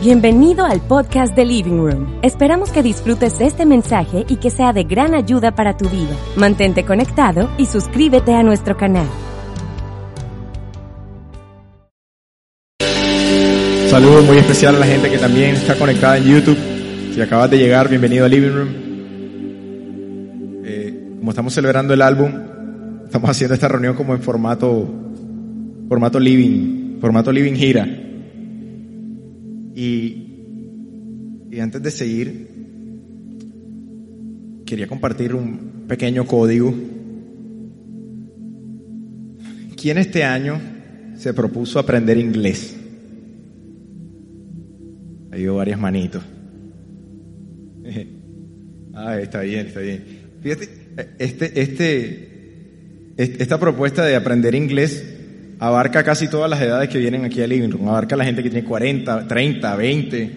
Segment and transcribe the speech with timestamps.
[0.00, 2.20] Bienvenido al podcast de Living Room.
[2.22, 6.16] Esperamos que disfrutes este mensaje y que sea de gran ayuda para tu vida.
[6.36, 9.08] Mantente conectado y suscríbete a nuestro canal.
[13.90, 16.58] Saludos muy especial a la gente que también está conectada en YouTube.
[17.12, 18.68] Si acabas de llegar, bienvenido a Living Room.
[20.64, 22.32] Eh, como estamos celebrando el álbum,
[23.04, 24.88] estamos haciendo esta reunión como en formato,
[25.88, 28.07] formato Living, formato Living Gira.
[29.78, 30.26] Y,
[31.52, 32.48] y antes de seguir,
[34.66, 36.74] quería compartir un pequeño código.
[39.80, 40.60] ¿Quién este año
[41.14, 42.76] se propuso aprender inglés?
[45.30, 46.24] Ha habido varias manitos.
[49.00, 50.02] Ah, está bien, está bien.
[50.42, 50.68] Fíjate,
[51.20, 55.17] este, este, esta propuesta de aprender inglés
[55.58, 58.50] abarca casi todas las edades que vienen aquí a Living Room, abarca la gente que
[58.50, 60.32] tiene 40, 30, 20.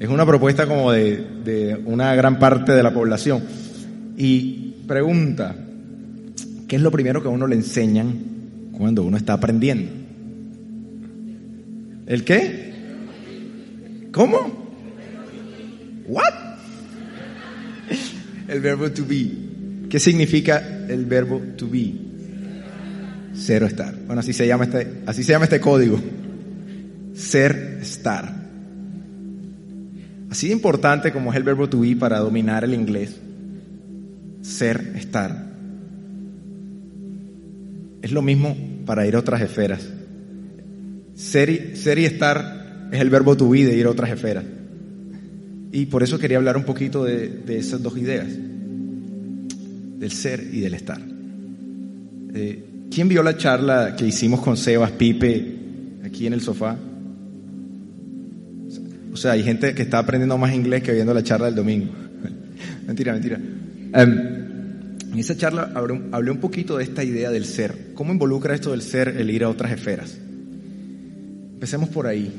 [0.00, 3.42] Es una propuesta como de, de una gran parte de la población.
[4.16, 5.54] Y pregunta,
[6.66, 8.14] ¿qué es lo primero que a uno le enseñan
[8.72, 9.90] cuando uno está aprendiendo?
[12.06, 12.72] ¿El qué?
[14.10, 14.72] ¿Cómo?
[16.06, 16.34] ¿What?
[18.48, 19.30] El verbo to be.
[19.88, 22.11] ¿Qué significa el verbo to be?
[23.34, 23.94] Cero estar.
[24.06, 26.00] Bueno, así se llama este, así se llama este código.
[27.14, 28.42] Ser estar.
[30.30, 33.16] Así importante como es el verbo to be para dominar el inglés.
[34.42, 35.50] Ser estar.
[38.02, 39.88] Es lo mismo para ir a otras esferas.
[41.14, 44.44] Ser y, ser y estar es el verbo to be de ir a otras esferas.
[45.70, 48.28] Y por eso quería hablar un poquito de, de esas dos ideas.
[49.98, 51.00] Del ser y del estar.
[52.34, 55.56] Eh, ¿Quién vio la charla que hicimos con Sebas Pipe
[56.04, 56.76] aquí en el sofá?
[59.10, 61.90] O sea, hay gente que está aprendiendo más inglés que viendo la charla del domingo.
[62.86, 63.38] mentira, mentira.
[63.38, 67.94] Um, en esa charla hablé un poquito de esta idea del ser.
[67.94, 70.18] ¿Cómo involucra esto del ser el ir a otras esferas?
[71.54, 72.30] Empecemos por ahí.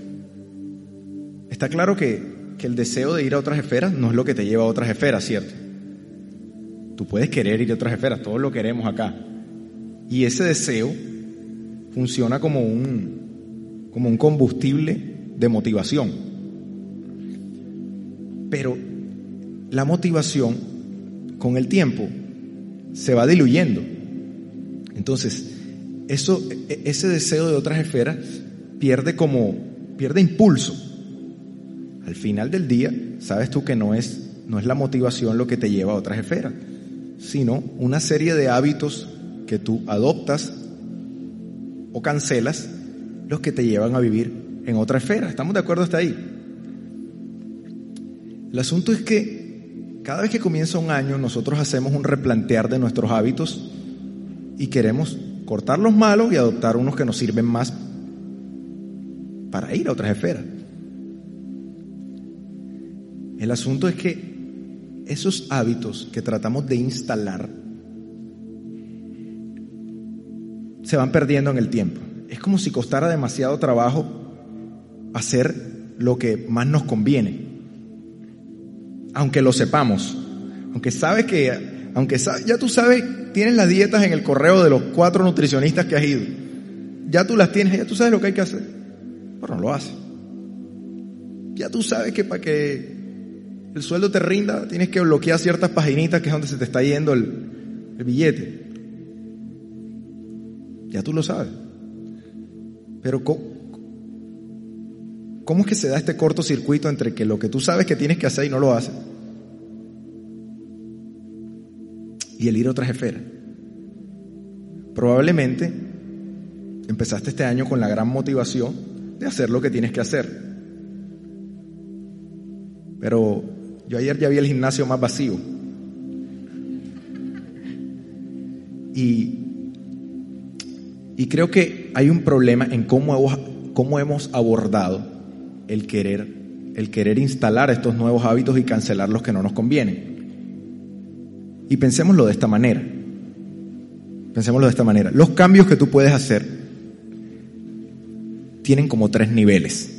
[1.50, 2.22] Está claro que,
[2.60, 4.68] que el deseo de ir a otras esferas no es lo que te lleva a
[4.68, 5.54] otras esferas, ¿cierto?
[6.96, 9.16] Tú puedes querer ir a otras esferas, todos lo queremos acá.
[10.10, 10.92] Y ese deseo
[11.94, 14.98] funciona como un, como un combustible
[15.38, 16.12] de motivación.
[18.50, 18.78] Pero
[19.72, 20.56] la motivación
[21.38, 22.08] con el tiempo
[22.94, 23.82] se va diluyendo.
[24.96, 25.52] Entonces,
[26.08, 28.18] eso, ese deseo de otras esferas
[28.80, 29.56] pierde como,
[29.98, 30.76] pierde impulso.
[32.06, 35.58] Al final del día, sabes tú que no es, no es la motivación lo que
[35.58, 36.54] te lleva a otras esferas,
[37.18, 39.08] sino una serie de hábitos
[39.46, 40.54] que tú adoptas
[41.94, 42.70] o cancelas
[43.28, 45.30] los que te llevan a vivir en otra esfera.
[45.30, 46.16] ¿Estamos de acuerdo hasta ahí?
[48.52, 52.80] El asunto es que cada vez que comienza un año nosotros hacemos un replantear de
[52.80, 53.72] nuestros hábitos
[54.58, 57.74] y queremos cortar los malos y adoptar unos que nos sirven más
[59.52, 60.44] para ir a otras esferas.
[63.40, 64.34] El asunto es que
[65.08, 67.50] esos hábitos que tratamos de instalar
[70.94, 72.00] se van perdiendo en el tiempo.
[72.30, 74.06] Es como si costara demasiado trabajo
[75.16, 75.56] hacer
[75.98, 77.48] lo que más nos conviene.
[79.16, 80.16] Aunque lo sepamos.
[80.72, 83.04] Aunque sabes que, aunque ya tú sabes,
[83.34, 86.22] tienes las dietas en el correo de los cuatro nutricionistas que has ido.
[87.10, 88.62] Ya tú las tienes, ya tú sabes lo que hay que hacer.
[89.42, 89.96] Pero no lo haces.
[91.56, 92.98] Ya tú sabes que para que
[93.74, 96.84] el sueldo te rinda, tienes que bloquear ciertas paginitas que es donde se te está
[96.84, 98.63] yendo el, el billete.
[100.94, 101.52] Ya tú lo sabes.
[103.02, 103.42] Pero ¿cómo,
[105.44, 108.20] ¿cómo es que se da este cortocircuito entre que lo que tú sabes que tienes
[108.20, 108.94] que hacer y no lo haces?
[112.38, 113.24] Y el ir a otras esferas.
[114.94, 115.74] Probablemente
[116.88, 120.30] empezaste este año con la gran motivación de hacer lo que tienes que hacer.
[123.00, 123.44] Pero
[123.88, 125.34] yo ayer ya vi el gimnasio más vacío.
[128.94, 129.43] Y
[131.16, 133.38] y creo que hay un problema en cómo hemos,
[133.74, 135.06] cómo hemos abordado
[135.68, 136.28] el querer,
[136.76, 140.14] el querer instalar estos nuevos hábitos y cancelar los que no nos convienen.
[141.70, 142.82] Y pensémoslo de esta manera.
[144.34, 145.12] Pensémoslo de esta manera.
[145.12, 146.46] Los cambios que tú puedes hacer
[148.64, 149.92] tienen como tres niveles.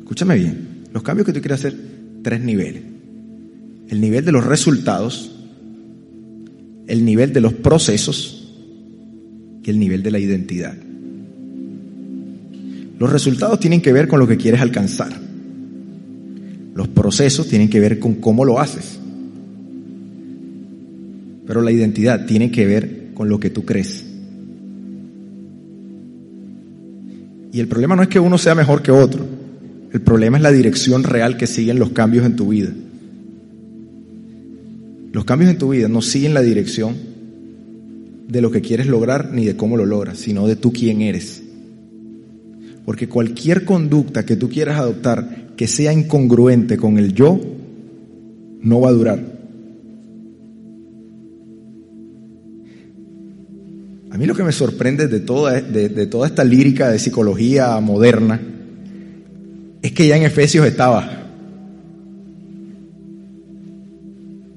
[0.00, 0.68] Escúchame bien.
[0.92, 1.74] Los cambios que tú quieres hacer,
[2.22, 2.82] tres niveles.
[3.88, 5.34] El nivel de los resultados,
[6.86, 8.37] el nivel de los procesos
[9.70, 10.74] el nivel de la identidad.
[12.98, 15.12] Los resultados tienen que ver con lo que quieres alcanzar.
[16.74, 18.98] Los procesos tienen que ver con cómo lo haces.
[21.46, 24.04] Pero la identidad tiene que ver con lo que tú crees.
[27.52, 29.26] Y el problema no es que uno sea mejor que otro.
[29.92, 32.70] El problema es la dirección real que siguen los cambios en tu vida.
[35.12, 36.94] Los cambios en tu vida no siguen la dirección
[38.28, 41.42] de lo que quieres lograr ni de cómo lo logras, sino de tú quién eres.
[42.84, 47.40] Porque cualquier conducta que tú quieras adoptar que sea incongruente con el yo,
[48.60, 49.38] no va a durar.
[54.10, 58.40] A mí lo que me sorprende de toda, de, toda esta lírica de psicología moderna
[59.82, 61.26] es que ya en Efesios estaba.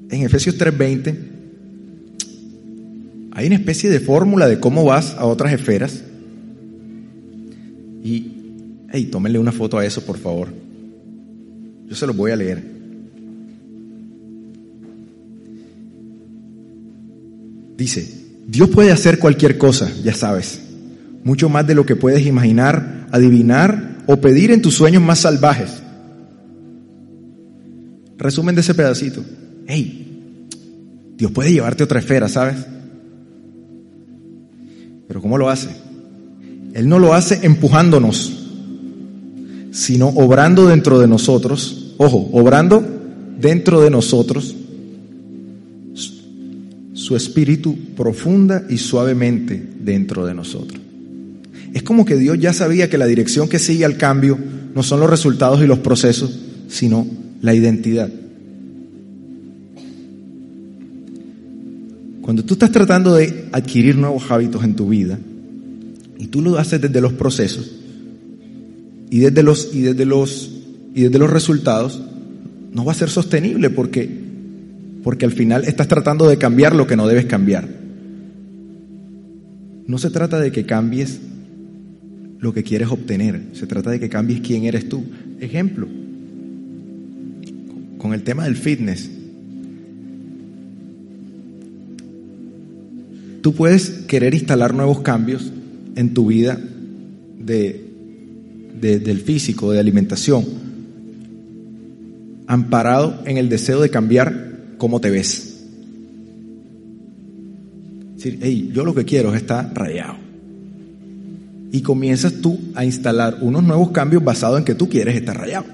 [0.09, 1.30] En Efesios 3:20
[3.33, 6.03] hay una especie de fórmula de cómo vas a otras esferas.
[8.03, 8.31] Y,
[8.91, 10.49] hey, tómenle una foto a eso, por favor.
[11.87, 12.63] Yo se los voy a leer.
[17.77, 20.61] Dice, Dios puede hacer cualquier cosa, ya sabes,
[21.23, 25.81] mucho más de lo que puedes imaginar, adivinar o pedir en tus sueños más salvajes.
[28.17, 29.23] Resumen de ese pedacito.
[29.65, 30.47] Hey,
[31.17, 32.57] Dios puede llevarte a otra esfera, ¿sabes?
[35.11, 35.67] Pero ¿cómo lo hace?
[36.73, 38.31] Él no lo hace empujándonos,
[39.73, 41.95] sino obrando dentro de nosotros.
[41.97, 42.81] Ojo, obrando
[43.37, 44.55] dentro de nosotros
[46.93, 50.79] su espíritu profunda y suavemente dentro de nosotros.
[51.73, 54.39] Es como que Dios ya sabía que la dirección que sigue al cambio
[54.73, 57.05] no son los resultados y los procesos, sino
[57.41, 58.09] la identidad.
[62.31, 65.19] Cuando tú estás tratando de adquirir nuevos hábitos en tu vida
[66.17, 67.69] y tú lo haces desde los procesos
[69.09, 70.49] y desde los y desde los
[70.95, 72.01] y desde los resultados,
[72.71, 74.09] no va a ser sostenible porque
[75.03, 77.67] porque al final estás tratando de cambiar lo que no debes cambiar.
[79.85, 81.19] No se trata de que cambies
[82.39, 85.03] lo que quieres obtener, se trata de que cambies quién eres tú.
[85.41, 85.85] Ejemplo,
[87.97, 89.20] con el tema del fitness.
[93.41, 95.51] Tú puedes querer instalar nuevos cambios
[95.95, 96.59] en tu vida
[97.39, 97.85] de,
[98.79, 100.45] del físico, de alimentación,
[102.45, 105.65] amparado en el deseo de cambiar cómo te ves.
[108.15, 110.15] Decir, hey, yo lo que quiero es estar rayado.
[111.71, 115.65] Y comienzas tú a instalar unos nuevos cambios basados en que tú quieres estar rayado.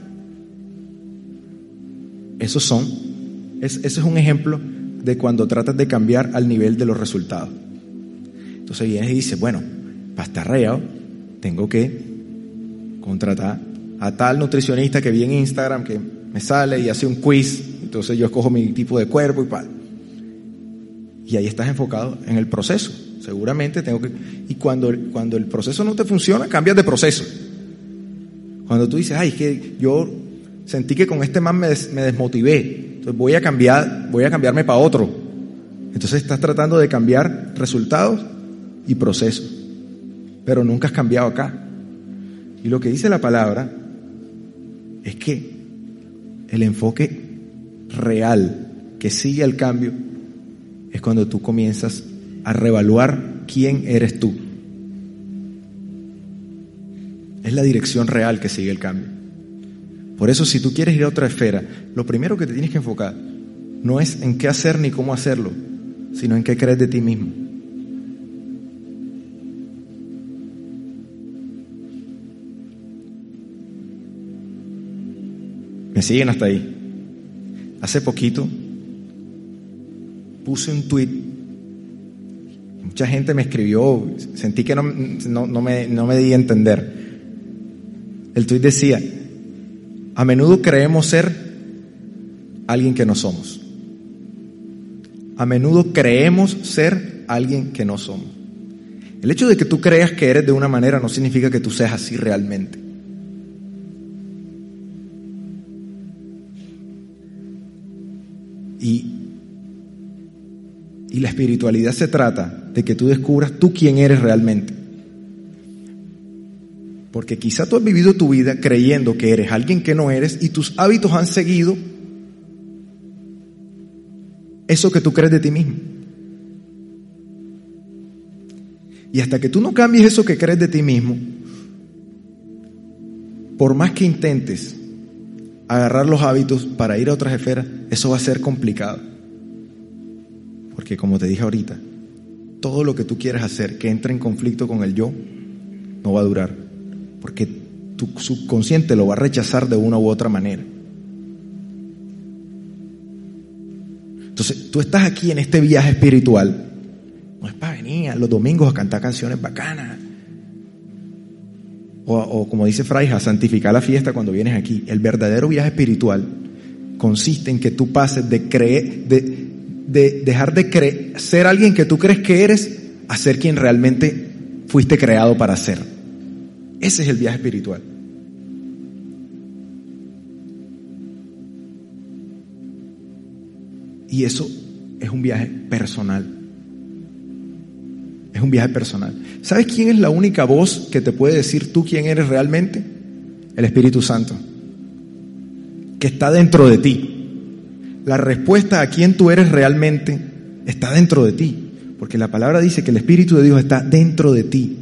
[2.39, 2.87] Esos son,
[3.61, 4.61] es, ese es un ejemplo
[5.07, 7.49] de cuando tratas de cambiar al nivel de los resultados.
[8.59, 9.61] Entonces vienes y dices, bueno,
[10.15, 10.81] para estar rayado,
[11.39, 11.99] tengo que
[13.01, 13.59] contratar
[13.99, 18.17] a tal nutricionista que vi en Instagram que me sale y hace un quiz entonces
[18.17, 19.67] yo escojo mi tipo de cuerpo y tal.
[21.25, 22.91] Y ahí estás enfocado en el proceso.
[23.21, 24.11] Seguramente tengo que...
[24.49, 27.23] Y cuando, cuando el proceso no te funciona, cambias de proceso.
[28.67, 30.09] Cuando tú dices, ay, es que yo
[30.65, 34.79] sentí que con este man me, me desmotivé, voy a cambiar, voy a cambiarme para
[34.79, 35.09] otro.
[35.93, 38.25] Entonces estás tratando de cambiar resultados
[38.87, 39.51] y procesos,
[40.45, 41.53] pero nunca has cambiado acá.
[42.63, 43.71] Y lo que dice la palabra
[45.03, 45.51] es que
[46.49, 47.21] el enfoque
[47.89, 48.67] real
[48.99, 49.91] que sigue el cambio
[50.91, 52.03] es cuando tú comienzas
[52.43, 54.33] a reevaluar quién eres tú.
[57.43, 59.16] Es la dirección real que sigue el cambio.
[60.17, 62.77] Por eso si tú quieres ir a otra esfera, lo primero que te tienes que
[62.77, 63.13] enfocar
[63.83, 65.51] no es en qué hacer ni cómo hacerlo,
[66.13, 67.27] sino en qué crees de ti mismo.
[75.93, 76.75] ¿Me siguen hasta ahí?
[77.81, 78.47] Hace poquito
[80.47, 81.09] puse un tweet,
[82.83, 86.93] mucha gente me escribió, sentí que no, no, me, no me di a entender.
[88.33, 89.01] El tweet decía,
[90.17, 91.31] a menudo creemos ser
[92.65, 93.61] alguien que no somos.
[95.37, 98.25] A menudo creemos ser alguien que no somos.
[99.21, 101.69] El hecho de que tú creas que eres de una manera no significa que tú
[101.69, 102.79] seas así realmente.
[108.79, 109.11] Y,
[111.11, 114.76] y la espiritualidad se trata de que tú descubras tú quién eres realmente.
[117.17, 120.49] Porque quizá tú has vivido tu vida creyendo que eres alguien que no eres y
[120.49, 121.75] tus hábitos han seguido
[124.67, 125.73] eso que tú crees de ti mismo.
[129.11, 131.17] Y hasta que tú no cambies eso que crees de ti mismo,
[133.57, 134.75] por más que intentes
[135.67, 138.99] agarrar los hábitos para ir a otras esferas, eso va a ser complicado.
[140.75, 141.79] Porque como te dije ahorita,
[142.61, 145.11] todo lo que tú quieras hacer que entre en conflicto con el yo,
[146.03, 146.66] no va a durar.
[147.21, 147.47] Porque
[147.97, 150.63] tu subconsciente lo va a rechazar de una u otra manera.
[154.29, 156.65] Entonces, tú estás aquí en este viaje espiritual.
[157.41, 159.97] No es para venir los domingos a cantar canciones bacanas.
[162.05, 164.83] O, como dice Fraija, santificar la fiesta cuando vienes aquí.
[164.87, 166.25] El verdadero viaje espiritual
[166.99, 169.47] consiste en que tú pases de creer, de,
[169.87, 174.29] de dejar de creer, ser alguien que tú crees que eres, a ser quien realmente
[174.67, 175.96] fuiste creado para ser.
[176.79, 177.81] Ese es el viaje espiritual.
[184.09, 184.49] Y eso
[184.99, 186.25] es un viaje personal.
[188.33, 189.13] Es un viaje personal.
[189.41, 192.83] ¿Sabes quién es la única voz que te puede decir tú quién eres realmente?
[193.55, 194.35] El Espíritu Santo,
[195.99, 197.13] que está dentro de ti.
[198.05, 200.19] La respuesta a quién tú eres realmente
[200.65, 201.55] está dentro de ti,
[201.97, 204.77] porque la palabra dice que el Espíritu de Dios está dentro de ti.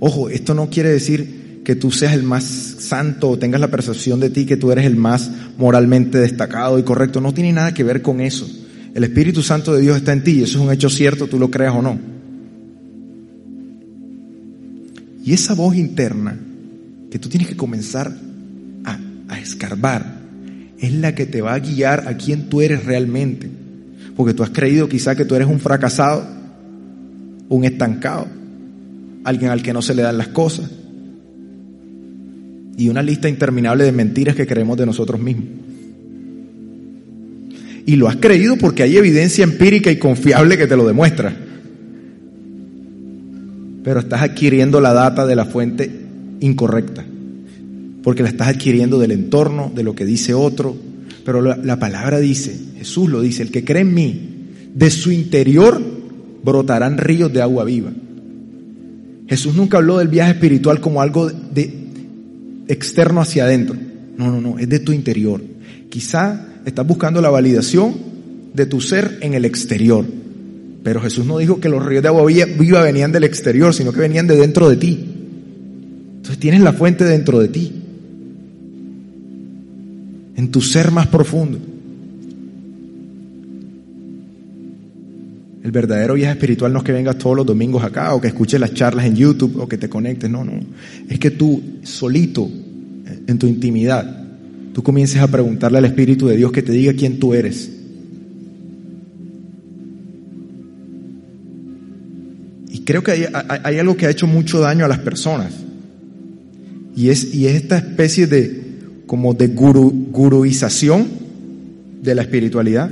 [0.00, 4.20] Ojo, esto no quiere decir que tú seas el más santo o tengas la percepción
[4.20, 7.20] de ti que tú eres el más moralmente destacado y correcto.
[7.20, 8.48] No tiene nada que ver con eso.
[8.94, 11.38] El Espíritu Santo de Dios está en ti y eso es un hecho cierto, tú
[11.38, 11.98] lo creas o no.
[15.24, 16.38] Y esa voz interna
[17.10, 18.14] que tú tienes que comenzar
[18.84, 20.20] a, escarbar
[20.78, 23.50] es la que te va a guiar a quién tú eres realmente.
[24.16, 26.26] Porque tú has creído quizá que tú eres un fracasado,
[27.48, 28.28] un estancado,
[29.26, 30.70] alguien al que no se le dan las cosas.
[32.78, 35.46] Y una lista interminable de mentiras que creemos de nosotros mismos.
[37.86, 41.34] Y lo has creído porque hay evidencia empírica y confiable que te lo demuestra.
[43.82, 45.90] Pero estás adquiriendo la data de la fuente
[46.40, 47.04] incorrecta.
[48.02, 50.76] Porque la estás adquiriendo del entorno, de lo que dice otro.
[51.24, 54.20] Pero la, palabra dice, Jesús lo dice, el que cree en mí,
[54.74, 55.80] de su interior
[56.44, 57.90] brotarán ríos de agua viva.
[59.28, 61.86] Jesús nunca habló del viaje espiritual como algo de
[62.68, 63.76] externo hacia adentro.
[64.16, 65.42] No, no, no, es de tu interior.
[65.90, 67.94] Quizá estás buscando la validación
[68.54, 70.04] de tu ser en el exterior.
[70.82, 74.00] Pero Jesús no dijo que los ríos de agua viva venían del exterior, sino que
[74.00, 75.04] venían de dentro de ti.
[76.16, 77.72] Entonces tienes la fuente dentro de ti,
[80.36, 81.58] en tu ser más profundo.
[85.66, 88.60] El verdadero viaje espiritual no es que vengas todos los domingos acá o que escuches
[88.60, 90.52] las charlas en YouTube o que te conectes, no, no.
[91.08, 92.48] Es que tú solito,
[93.26, 94.28] en tu intimidad,
[94.72, 97.68] tú comiences a preguntarle al Espíritu de Dios que te diga quién tú eres.
[102.70, 103.28] Y creo que
[103.64, 105.52] hay, algo que ha hecho mucho daño a las personas.
[106.94, 108.62] Y es, y es esta especie de,
[109.08, 111.08] como de guru, guruización
[112.04, 112.88] de la espiritualidad,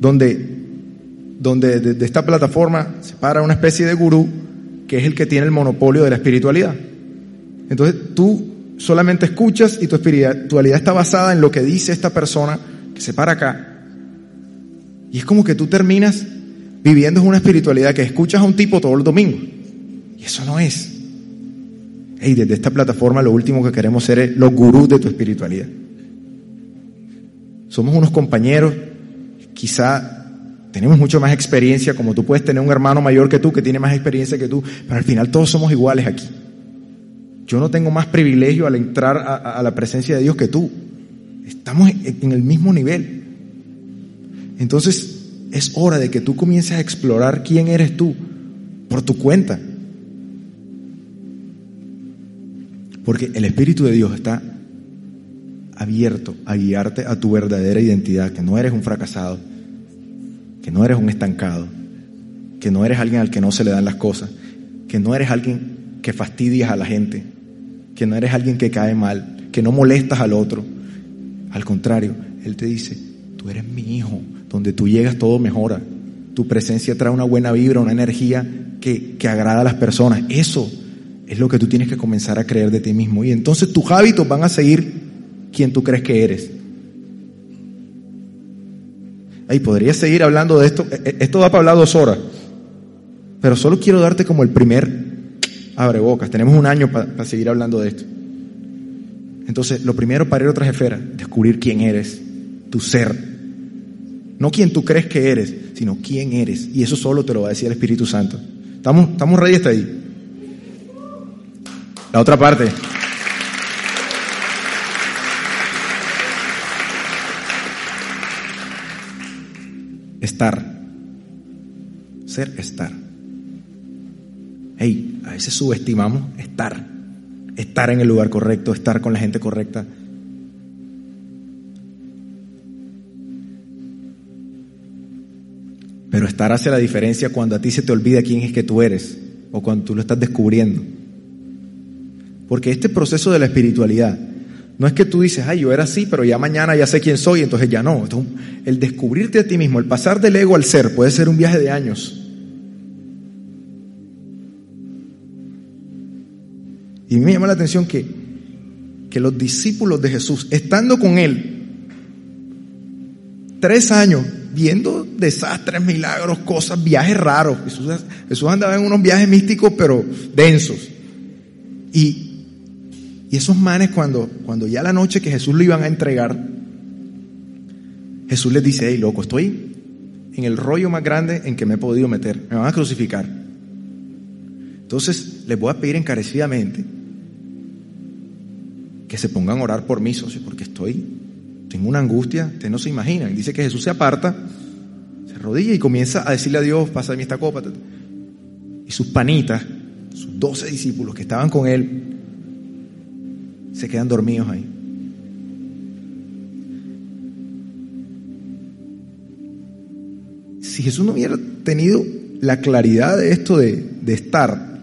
[0.00, 0.55] donde,
[1.38, 4.28] donde de, esta plataforma se para una especie de gurú
[4.88, 6.74] que es el que tiene el monopolio de la espiritualidad.
[7.68, 12.58] Entonces tú solamente escuchas y tu espiritualidad está basada en lo que dice esta persona
[12.94, 13.72] que se para acá.
[15.10, 16.24] Y es como que tú terminas
[16.82, 19.38] viviendo una espiritualidad que escuchas a un tipo todo el domingo.
[20.18, 20.92] Y eso no es.
[22.22, 25.66] Y desde esta plataforma lo último que queremos ser es los gurús de tu espiritualidad.
[27.68, 28.72] Somos unos compañeros,
[29.52, 30.15] quizá
[30.76, 33.78] tenemos mucho más experiencia, como tú puedes tener un hermano mayor que tú que tiene
[33.78, 36.28] más experiencia que tú, pero al final todos somos iguales aquí.
[37.46, 40.70] Yo no tengo más privilegio al entrar a, la presencia de Dios que tú.
[41.46, 43.22] Estamos en el mismo nivel.
[44.58, 48.14] Entonces es hora de que tú comiences a explorar quién eres tú
[48.90, 49.58] por tu cuenta.
[53.02, 54.42] Porque el Espíritu de Dios está
[55.74, 59.38] abierto a guiarte a tu verdadera identidad, que no eres un fracasado,
[60.66, 61.68] que no eres un estancado,
[62.58, 64.30] que no eres alguien al que no se le dan las cosas,
[64.88, 67.22] que no eres alguien que fastidias a la gente,
[67.94, 70.64] que no eres alguien que cae mal, que no molestas al otro.
[71.52, 72.98] Al contrario, Él te dice,
[73.36, 74.20] tú eres mi hijo,
[74.50, 75.80] donde tú llegas todo mejora.
[76.34, 78.44] Tu presencia trae una buena vibra, una energía
[78.80, 80.24] que, que agrada a las personas.
[80.30, 80.68] Eso
[81.28, 83.22] es lo que tú tienes que comenzar a creer de ti mismo.
[83.22, 84.94] Y entonces tus hábitos van a seguir
[85.52, 86.55] quien tú crees que eres.
[89.48, 90.86] Ahí podría seguir hablando de esto.
[90.90, 92.18] E, e, esto da para hablar dos horas.
[93.40, 95.06] Pero solo quiero darte como el primer
[95.76, 96.30] abre bocas.
[96.30, 98.04] Tenemos un año para seguir hablando de esto.
[99.46, 102.20] Entonces, lo primero para ir a otras esferas, descubrir quién eres,
[102.70, 103.14] tu ser.
[104.38, 106.68] No quién tú crees que eres, sino quién eres.
[106.74, 108.38] Y eso solo te lo va a decir el Espíritu Santo.
[108.76, 110.02] ¿Estamos, estamos ready hasta ahí?
[112.12, 112.68] La otra parte.
[120.26, 120.60] Estar.
[122.26, 122.90] Ser estar.
[124.76, 126.84] Hey, a veces subestimamos estar.
[127.54, 129.86] Estar en el lugar correcto, estar con la gente correcta.
[136.10, 138.82] Pero estar hace la diferencia cuando a ti se te olvida quién es que tú
[138.82, 139.16] eres
[139.52, 140.82] o cuando tú lo estás descubriendo.
[142.48, 144.18] Porque este proceso de la espiritualidad
[144.78, 147.16] no es que tú dices, ay, yo era así, pero ya mañana ya sé quién
[147.16, 148.06] soy, entonces ya no.
[148.64, 151.58] el descubrirte a ti mismo, el pasar del ego al ser, puede ser un viaje
[151.58, 152.22] de años.
[157.08, 158.04] Y me llama la atención que,
[159.08, 161.52] que los discípulos de Jesús, estando con Él
[163.60, 167.92] tres años, viendo desastres, milagros, cosas, viajes raros, Jesús,
[168.28, 170.04] Jesús andaba en unos viajes místicos pero
[170.34, 170.88] densos.
[171.92, 172.25] Y
[173.30, 176.38] y esos manes cuando, cuando ya la noche que Jesús lo iban a entregar,
[178.28, 179.72] Jesús les dice, hey loco, estoy
[180.34, 183.26] en el rollo más grande en que me he podido meter, me van a crucificar.
[184.82, 186.84] Entonces les voy a pedir encarecidamente
[189.08, 191.04] que se pongan a orar por mí, socio, porque estoy,
[191.68, 193.34] tengo una angustia, ustedes no se imaginan.
[193.34, 194.36] Dice que Jesús se aparta,
[195.26, 197.62] se arrodilla y comienza a decirle a Dios, pásame esta copa.
[198.86, 199.64] Y sus panitas,
[200.12, 202.15] sus doce discípulos que estaban con él,
[203.76, 204.64] se quedan dormidos ahí.
[210.62, 212.02] Si Jesús no hubiera tenido
[212.40, 214.78] la claridad de esto de, estar,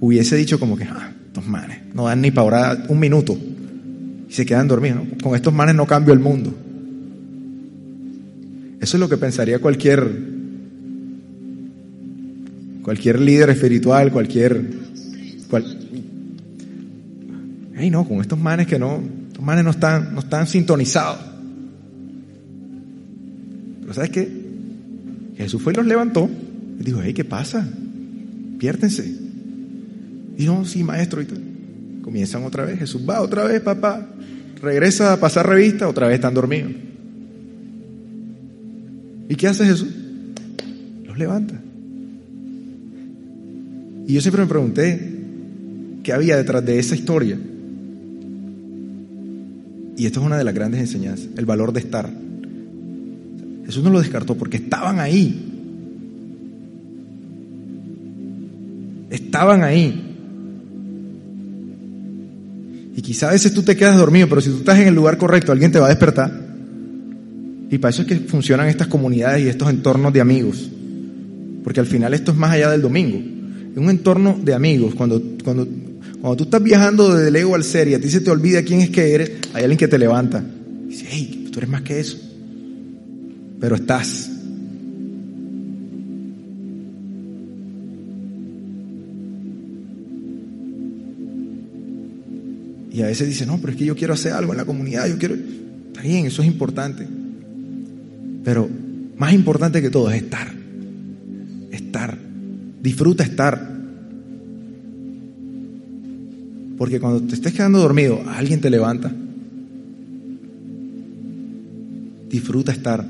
[0.00, 3.38] hubiese dicho como que, ah, estos manes, no dan ni para orar un minuto
[4.28, 5.02] y se quedan dormidos.
[5.22, 6.52] Con estos manes no cambio el mundo.
[8.80, 10.34] Eso es lo que pensaría cualquier
[12.82, 14.64] cualquier líder espiritual, cualquier
[17.76, 21.18] Ay, no, con estos manes que no, estos manes no están, no están sintonizados.
[23.82, 24.28] Pero ¿sabes qué?
[25.36, 26.28] Jesús fue y los levantó.
[26.80, 27.68] Y dijo, hey, ¿qué pasa?
[28.58, 29.06] Piértense.
[30.38, 31.20] Y no, sí, maestro.
[31.20, 31.26] Y
[32.02, 32.78] Comienzan otra vez.
[32.78, 34.08] Jesús va otra vez, papá.
[34.62, 36.72] Regresa a pasar revista, otra vez están dormidos.
[39.28, 39.88] ¿Y qué hace Jesús?
[41.04, 41.60] Los levanta.
[44.06, 45.20] Y yo siempre me pregunté,
[46.02, 47.38] ¿qué había detrás de esa historia?
[49.96, 52.10] Y esto es una de las grandes enseñanzas, el valor de estar.
[53.64, 55.52] Jesús no lo descartó porque estaban ahí.
[59.10, 60.02] Estaban ahí.
[62.96, 65.18] Y quizá a veces tú te quedas dormido, pero si tú estás en el lugar
[65.18, 66.32] correcto, alguien te va a despertar.
[67.70, 70.70] Y para eso es que funcionan estas comunidades y estos entornos de amigos.
[71.64, 73.18] Porque al final esto es más allá del domingo.
[73.72, 74.94] Es un entorno de amigos.
[74.94, 75.66] Cuando, cuando
[76.20, 78.62] cuando tú estás viajando desde el ego al ser y a ti se te olvida
[78.62, 80.44] quién es que eres, hay alguien que te levanta.
[80.86, 82.18] Y dice, hey, tú eres más que eso.
[83.60, 84.30] Pero estás.
[92.96, 95.06] Y a veces dice, no, pero es que yo quiero hacer algo en la comunidad,
[95.06, 95.34] yo quiero...
[95.34, 97.06] Está bien, eso es importante.
[98.42, 98.70] Pero
[99.18, 100.50] más importante que todo es estar.
[101.70, 102.16] Estar.
[102.80, 103.75] Disfruta estar.
[106.76, 109.10] Porque cuando te estés quedando dormido, alguien te levanta.
[112.28, 113.04] Disfruta estar.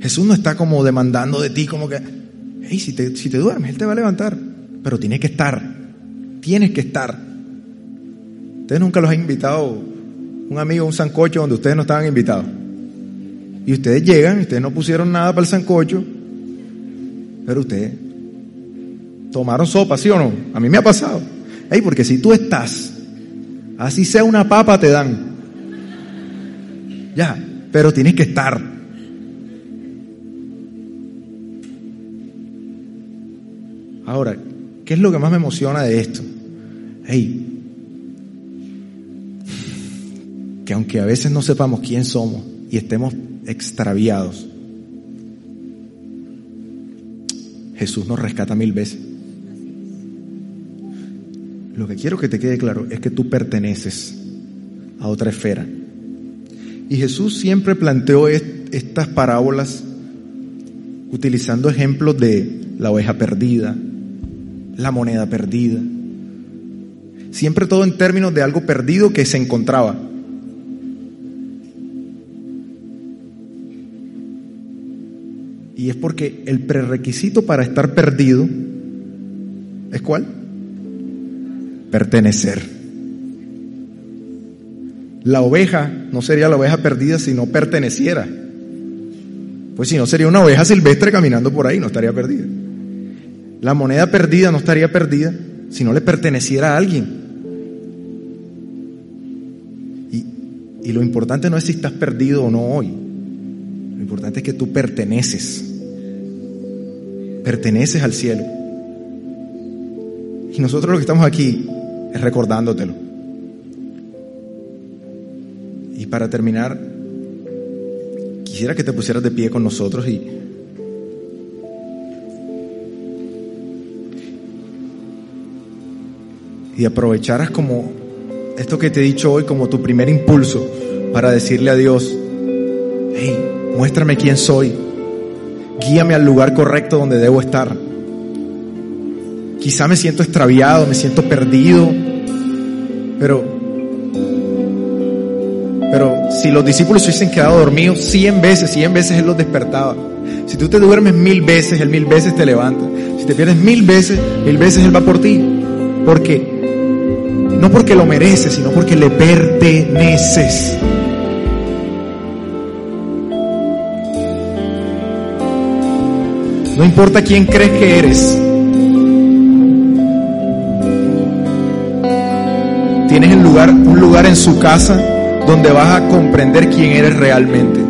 [0.00, 2.00] Jesús no está como demandando de ti, como que,
[2.62, 4.36] hey, si te, si te duermes, Él te va a levantar.
[4.82, 5.62] Pero tienes que estar.
[6.40, 7.16] Tienes que estar.
[8.62, 9.80] Ustedes nunca los han invitado,
[10.48, 12.46] un amigo, un sancocho donde ustedes no estaban invitados.
[13.64, 16.02] Y ustedes llegan, ustedes no pusieron nada para el sancocho,
[17.46, 17.92] pero ustedes
[19.30, 20.32] tomaron sopa, ¿sí o no?
[20.52, 21.20] A mí me ha pasado
[21.80, 22.92] porque si tú estás,
[23.78, 25.32] así sea una papa te dan.
[27.16, 28.60] Ya, pero tienes que estar.
[34.04, 34.36] Ahora,
[34.84, 36.20] ¿qué es lo que más me emociona de esto?
[37.06, 37.48] Hey,
[40.66, 43.14] que aunque a veces no sepamos quién somos y estemos
[43.46, 44.46] extraviados,
[47.76, 49.11] Jesús nos rescata mil veces.
[51.74, 54.14] Lo que quiero que te quede claro es que tú perteneces
[55.00, 55.66] a otra esfera.
[56.88, 59.82] Y Jesús siempre planteó estas parábolas
[61.10, 63.74] utilizando ejemplos de la oveja perdida,
[64.76, 65.80] la moneda perdida.
[67.30, 69.98] Siempre todo en términos de algo perdido que se encontraba.
[75.76, 78.46] Y es porque el prerequisito para estar perdido
[79.90, 80.41] es cuál?
[81.92, 82.62] Pertenecer.
[85.24, 88.26] La oveja no sería la oveja perdida si no perteneciera.
[89.76, 92.46] Pues si no sería una oveja silvestre caminando por ahí, no estaría perdida.
[93.60, 95.34] La moneda perdida no estaría perdida
[95.68, 97.04] si no le perteneciera a alguien.
[100.10, 100.24] Y,
[100.88, 102.86] y lo importante no es si estás perdido o no hoy.
[102.86, 105.62] Lo importante es que tú perteneces.
[107.44, 108.44] Perteneces al cielo.
[110.54, 111.66] Y nosotros lo que estamos aquí
[112.12, 112.94] es recordándotelo.
[115.96, 116.78] Y para terminar,
[118.44, 120.40] quisiera que te pusieras de pie con nosotros y
[126.76, 127.92] y aprovecharas como
[128.58, 130.66] esto que te he dicho hoy como tu primer impulso
[131.12, 132.12] para decirle a Dios,
[133.14, 133.38] hey,
[133.76, 134.72] muéstrame quién soy,
[135.80, 137.76] guíame al lugar correcto donde debo estar.
[139.60, 141.88] Quizá me siento extraviado, me siento perdido,
[143.22, 143.44] pero,
[145.92, 149.94] pero si los discípulos se hubiesen quedado dormidos cien veces, cien veces Él los despertaba.
[150.48, 152.84] Si tú te duermes mil veces, Él mil veces te levanta.
[153.20, 155.40] Si te pierdes mil veces, mil veces Él va por ti.
[156.04, 156.44] Porque
[157.60, 160.78] no porque lo mereces, sino porque le perteneces.
[166.76, 168.51] No importa quién crees que eres.
[173.12, 174.96] Tienes el lugar, un lugar en su casa
[175.46, 177.81] donde vas a comprender quién eres realmente.